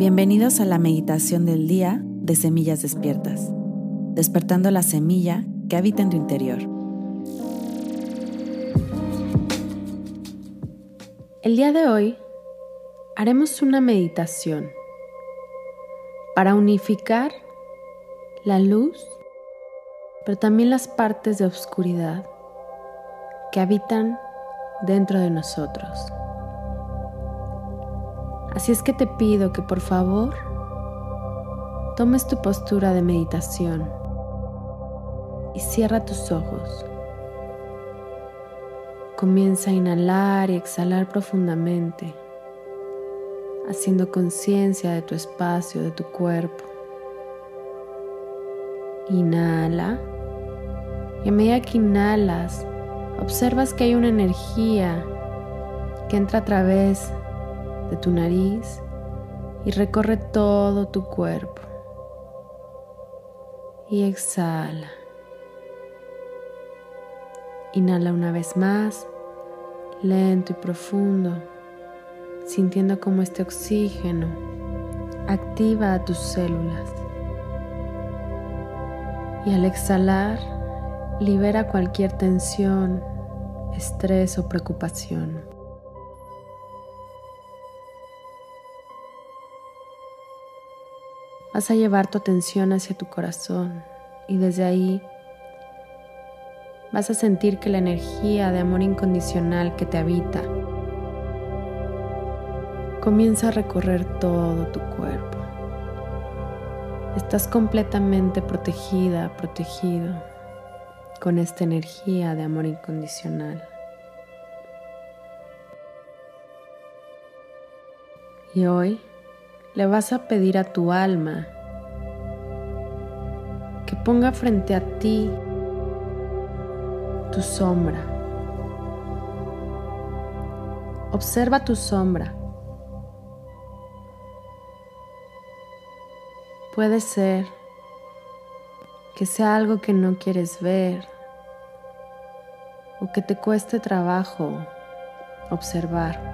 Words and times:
Bienvenidos 0.00 0.60
a 0.60 0.64
la 0.64 0.78
meditación 0.78 1.44
del 1.44 1.68
día 1.68 2.00
de 2.02 2.34
Semillas 2.34 2.80
Despiertas, 2.80 3.50
despertando 4.14 4.70
la 4.70 4.82
semilla 4.82 5.44
que 5.68 5.76
habita 5.76 6.00
en 6.00 6.08
tu 6.08 6.16
interior. 6.16 6.56
El 11.42 11.54
día 11.54 11.72
de 11.72 11.86
hoy 11.86 12.16
haremos 13.14 13.60
una 13.60 13.82
meditación 13.82 14.70
para 16.34 16.54
unificar 16.54 17.32
la 18.44 18.58
luz, 18.58 19.06
pero 20.24 20.38
también 20.38 20.70
las 20.70 20.88
partes 20.88 21.36
de 21.36 21.44
oscuridad 21.44 22.24
que 23.52 23.60
habitan 23.60 24.18
dentro 24.86 25.20
de 25.20 25.28
nosotros. 25.28 26.10
Así 28.54 28.72
es 28.72 28.82
que 28.82 28.92
te 28.92 29.06
pido 29.06 29.52
que 29.52 29.62
por 29.62 29.80
favor 29.80 30.34
tomes 31.96 32.26
tu 32.26 32.40
postura 32.42 32.92
de 32.92 33.02
meditación 33.02 33.88
y 35.54 35.60
cierra 35.60 36.04
tus 36.04 36.32
ojos. 36.32 36.84
Comienza 39.16 39.70
a 39.70 39.74
inhalar 39.74 40.50
y 40.50 40.56
exhalar 40.56 41.08
profundamente, 41.08 42.14
haciendo 43.68 44.10
conciencia 44.10 44.92
de 44.92 45.02
tu 45.02 45.14
espacio, 45.14 45.82
de 45.82 45.90
tu 45.92 46.04
cuerpo. 46.04 46.64
Inhala 49.10 50.00
y 51.24 51.28
a 51.28 51.32
medida 51.32 51.60
que 51.60 51.78
inhalas, 51.78 52.66
observas 53.20 53.74
que 53.74 53.84
hay 53.84 53.94
una 53.94 54.08
energía 54.08 55.04
que 56.08 56.16
entra 56.16 56.40
a 56.40 56.44
través 56.44 57.12
de 57.90 57.96
tu 57.96 58.10
nariz 58.10 58.80
y 59.64 59.72
recorre 59.72 60.16
todo 60.16 60.88
tu 60.88 61.04
cuerpo. 61.04 61.62
Y 63.88 64.04
exhala. 64.04 64.88
Inhala 67.72 68.12
una 68.12 68.32
vez 68.32 68.56
más, 68.56 69.06
lento 70.02 70.52
y 70.52 70.56
profundo, 70.56 71.42
sintiendo 72.46 73.00
como 73.00 73.22
este 73.22 73.42
oxígeno 73.42 74.26
activa 75.28 75.94
a 75.94 76.04
tus 76.04 76.18
células. 76.18 76.90
Y 79.46 79.54
al 79.54 79.64
exhalar, 79.64 80.38
libera 81.20 81.68
cualquier 81.68 82.12
tensión, 82.12 83.02
estrés 83.76 84.38
o 84.38 84.48
preocupación. 84.48 85.49
Vas 91.52 91.68
a 91.68 91.74
llevar 91.74 92.06
tu 92.08 92.18
atención 92.18 92.72
hacia 92.72 92.96
tu 92.96 93.06
corazón 93.06 93.82
y 94.28 94.36
desde 94.36 94.62
ahí 94.62 95.02
vas 96.92 97.10
a 97.10 97.14
sentir 97.14 97.58
que 97.58 97.70
la 97.70 97.78
energía 97.78 98.52
de 98.52 98.60
amor 98.60 98.82
incondicional 98.82 99.74
que 99.74 99.84
te 99.84 99.98
habita 99.98 100.42
comienza 103.00 103.48
a 103.48 103.50
recorrer 103.50 104.04
todo 104.20 104.68
tu 104.68 104.78
cuerpo. 104.96 105.38
Estás 107.16 107.48
completamente 107.48 108.42
protegida, 108.42 109.36
protegido 109.36 110.22
con 111.20 111.36
esta 111.38 111.64
energía 111.64 112.36
de 112.36 112.44
amor 112.44 112.66
incondicional. 112.66 113.66
Y 118.54 118.66
hoy 118.66 119.00
le 119.74 119.86
vas 119.86 120.12
a 120.12 120.26
pedir 120.26 120.58
a 120.58 120.64
tu 120.64 120.90
alma 120.90 121.46
que 123.86 123.96
ponga 123.96 124.32
frente 124.32 124.74
a 124.74 124.80
ti 124.98 125.30
tu 127.32 127.40
sombra. 127.42 127.98
Observa 131.12 131.64
tu 131.64 131.76
sombra. 131.76 132.34
Puede 136.74 137.00
ser 137.00 137.46
que 139.16 139.26
sea 139.26 139.56
algo 139.56 139.80
que 139.80 139.92
no 139.92 140.18
quieres 140.18 140.60
ver 140.60 141.06
o 143.00 143.12
que 143.12 143.22
te 143.22 143.36
cueste 143.36 143.80
trabajo 143.80 144.52
observar. 145.50 146.29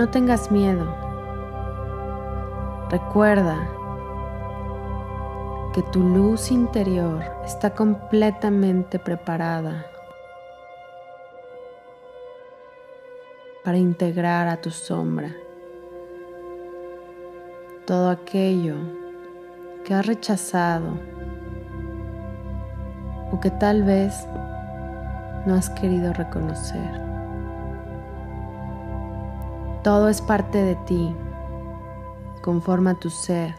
No 0.00 0.08
tengas 0.08 0.50
miedo. 0.50 0.86
Recuerda 2.88 3.68
que 5.74 5.82
tu 5.92 6.00
luz 6.00 6.50
interior 6.50 7.22
está 7.44 7.74
completamente 7.74 8.98
preparada 8.98 9.84
para 13.62 13.76
integrar 13.76 14.48
a 14.48 14.56
tu 14.56 14.70
sombra 14.70 15.36
todo 17.86 18.08
aquello 18.08 18.76
que 19.84 19.92
has 19.92 20.06
rechazado 20.06 20.98
o 23.30 23.38
que 23.38 23.50
tal 23.50 23.82
vez 23.82 24.26
no 25.44 25.56
has 25.56 25.68
querido 25.68 26.14
reconocer. 26.14 27.09
Todo 29.82 30.10
es 30.10 30.20
parte 30.20 30.62
de 30.62 30.74
ti. 30.76 31.16
Conforma 32.42 33.00
tu 33.00 33.08
ser. 33.08 33.54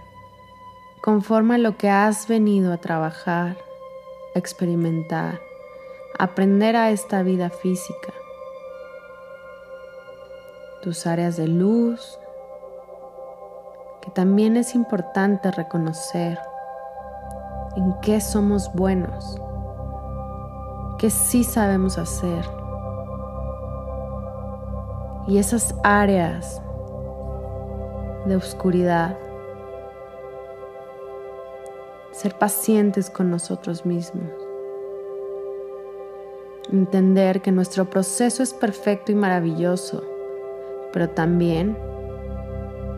Conforma 1.01 1.57
lo 1.57 1.77
que 1.77 1.89
has 1.89 2.27
venido 2.27 2.71
a 2.71 2.77
trabajar, 2.77 3.57
experimentar, 4.35 5.39
aprender 6.19 6.75
a 6.75 6.91
esta 6.91 7.23
vida 7.23 7.49
física. 7.49 8.13
Tus 10.83 11.07
áreas 11.07 11.37
de 11.37 11.47
luz, 11.47 12.19
que 14.03 14.11
también 14.11 14.57
es 14.57 14.75
importante 14.75 15.49
reconocer 15.49 16.37
en 17.75 17.99
qué 18.01 18.21
somos 18.21 18.71
buenos, 18.75 19.41
qué 20.99 21.09
sí 21.09 21.43
sabemos 21.43 21.97
hacer 21.97 22.60
y 25.27 25.37
esas 25.37 25.75
áreas 25.83 26.61
de 28.25 28.35
oscuridad. 28.35 29.17
Ser 32.11 32.37
pacientes 32.37 33.09
con 33.09 33.29
nosotros 33.29 33.85
mismos. 33.85 34.29
Entender 36.71 37.41
que 37.41 37.51
nuestro 37.51 37.89
proceso 37.89 38.43
es 38.43 38.53
perfecto 38.53 39.11
y 39.11 39.15
maravilloso, 39.15 40.03
pero 40.93 41.09
también 41.09 41.77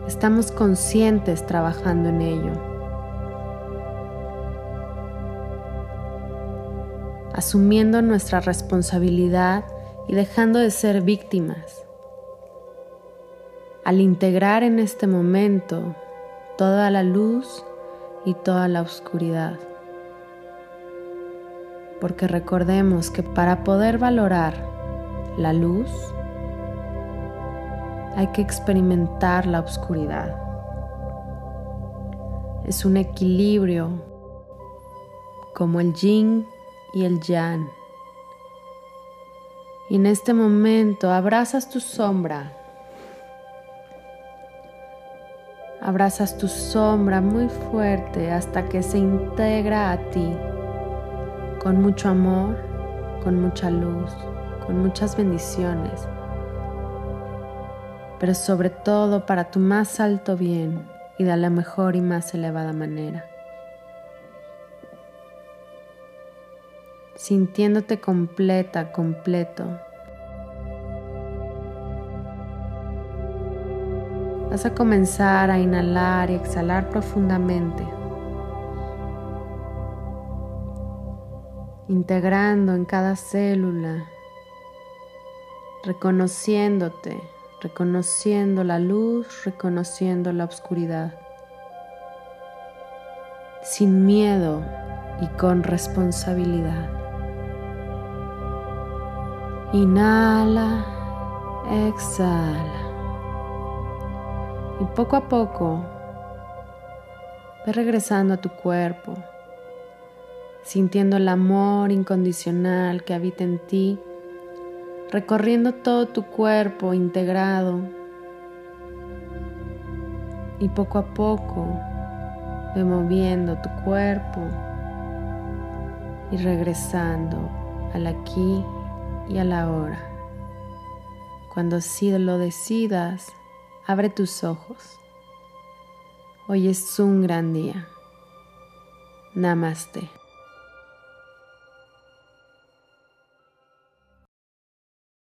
estamos 0.06 0.50
conscientes 0.52 1.46
trabajando 1.46 2.10
en 2.10 2.20
ello. 2.20 2.52
Asumiendo 7.32 8.00
nuestra 8.00 8.40
responsabilidad 8.40 9.64
y 10.06 10.14
dejando 10.14 10.58
de 10.60 10.70
ser 10.70 11.00
víctimas 11.00 11.83
al 13.84 14.00
integrar 14.00 14.62
en 14.62 14.78
este 14.78 15.06
momento 15.06 15.94
toda 16.56 16.90
la 16.90 17.02
luz 17.02 17.64
y 18.24 18.32
toda 18.32 18.66
la 18.66 18.80
oscuridad. 18.80 19.58
Porque 22.00 22.26
recordemos 22.26 23.10
que 23.10 23.22
para 23.22 23.62
poder 23.62 23.98
valorar 23.98 24.54
la 25.36 25.52
luz 25.52 25.90
hay 28.16 28.28
que 28.28 28.40
experimentar 28.40 29.46
la 29.46 29.60
oscuridad. 29.60 30.34
Es 32.66 32.86
un 32.86 32.96
equilibrio 32.96 33.90
como 35.54 35.80
el 35.80 35.92
yin 35.92 36.46
y 36.94 37.04
el 37.04 37.20
yang. 37.20 37.68
Y 39.90 39.96
en 39.96 40.06
este 40.06 40.32
momento 40.32 41.10
abrazas 41.12 41.68
tu 41.68 41.80
sombra 41.80 42.63
Abrazas 45.84 46.38
tu 46.38 46.48
sombra 46.48 47.20
muy 47.20 47.46
fuerte 47.50 48.32
hasta 48.32 48.70
que 48.70 48.82
se 48.82 48.96
integra 48.96 49.92
a 49.92 49.98
ti 49.98 50.34
con 51.62 51.82
mucho 51.82 52.08
amor, 52.08 52.56
con 53.22 53.38
mucha 53.38 53.68
luz, 53.68 54.10
con 54.64 54.78
muchas 54.78 55.14
bendiciones, 55.14 56.08
pero 58.18 58.32
sobre 58.32 58.70
todo 58.70 59.26
para 59.26 59.50
tu 59.50 59.60
más 59.60 60.00
alto 60.00 60.38
bien 60.38 60.88
y 61.18 61.24
de 61.24 61.36
la 61.36 61.50
mejor 61.50 61.96
y 61.96 62.00
más 62.00 62.32
elevada 62.32 62.72
manera. 62.72 63.26
Sintiéndote 67.14 68.00
completa, 68.00 68.90
completo 68.90 69.80
Vas 74.54 74.66
a 74.66 74.72
comenzar 74.72 75.50
a 75.50 75.58
inhalar 75.58 76.30
y 76.30 76.34
exhalar 76.34 76.88
profundamente, 76.88 77.84
integrando 81.88 82.72
en 82.72 82.84
cada 82.84 83.16
célula, 83.16 84.04
reconociéndote, 85.82 87.20
reconociendo 87.62 88.62
la 88.62 88.78
luz, 88.78 89.44
reconociendo 89.44 90.32
la 90.32 90.44
oscuridad, 90.44 91.18
sin 93.64 94.06
miedo 94.06 94.62
y 95.20 95.26
con 95.36 95.64
responsabilidad. 95.64 96.90
Inhala, 99.72 100.86
exhala. 101.88 102.83
Y 104.80 104.84
poco 104.96 105.14
a 105.14 105.28
poco 105.28 105.84
ve 107.64 107.72
regresando 107.72 108.34
a 108.34 108.36
tu 108.38 108.48
cuerpo, 108.48 109.14
sintiendo 110.64 111.16
el 111.16 111.28
amor 111.28 111.92
incondicional 111.92 113.04
que 113.04 113.14
habita 113.14 113.44
en 113.44 113.60
ti, 113.60 114.00
recorriendo 115.12 115.74
todo 115.74 116.06
tu 116.06 116.24
cuerpo 116.24 116.92
integrado. 116.92 117.78
Y 120.58 120.68
poco 120.70 120.98
a 120.98 121.14
poco 121.14 121.66
ve 122.74 122.82
moviendo 122.82 123.56
tu 123.58 123.68
cuerpo 123.84 124.40
y 126.32 126.36
regresando 126.38 127.48
al 127.92 128.08
aquí 128.08 128.64
y 129.28 129.38
a 129.38 129.44
la 129.44 129.70
hora. 129.70 130.10
Cuando 131.52 131.76
así 131.76 132.10
lo 132.18 132.38
decidas, 132.38 133.32
Abre 133.86 134.08
tus 134.08 134.44
ojos. 134.44 134.98
Hoy 136.48 136.68
es 136.68 136.98
un 136.98 137.20
gran 137.20 137.52
día. 137.52 137.86
Namaste. 139.34 140.08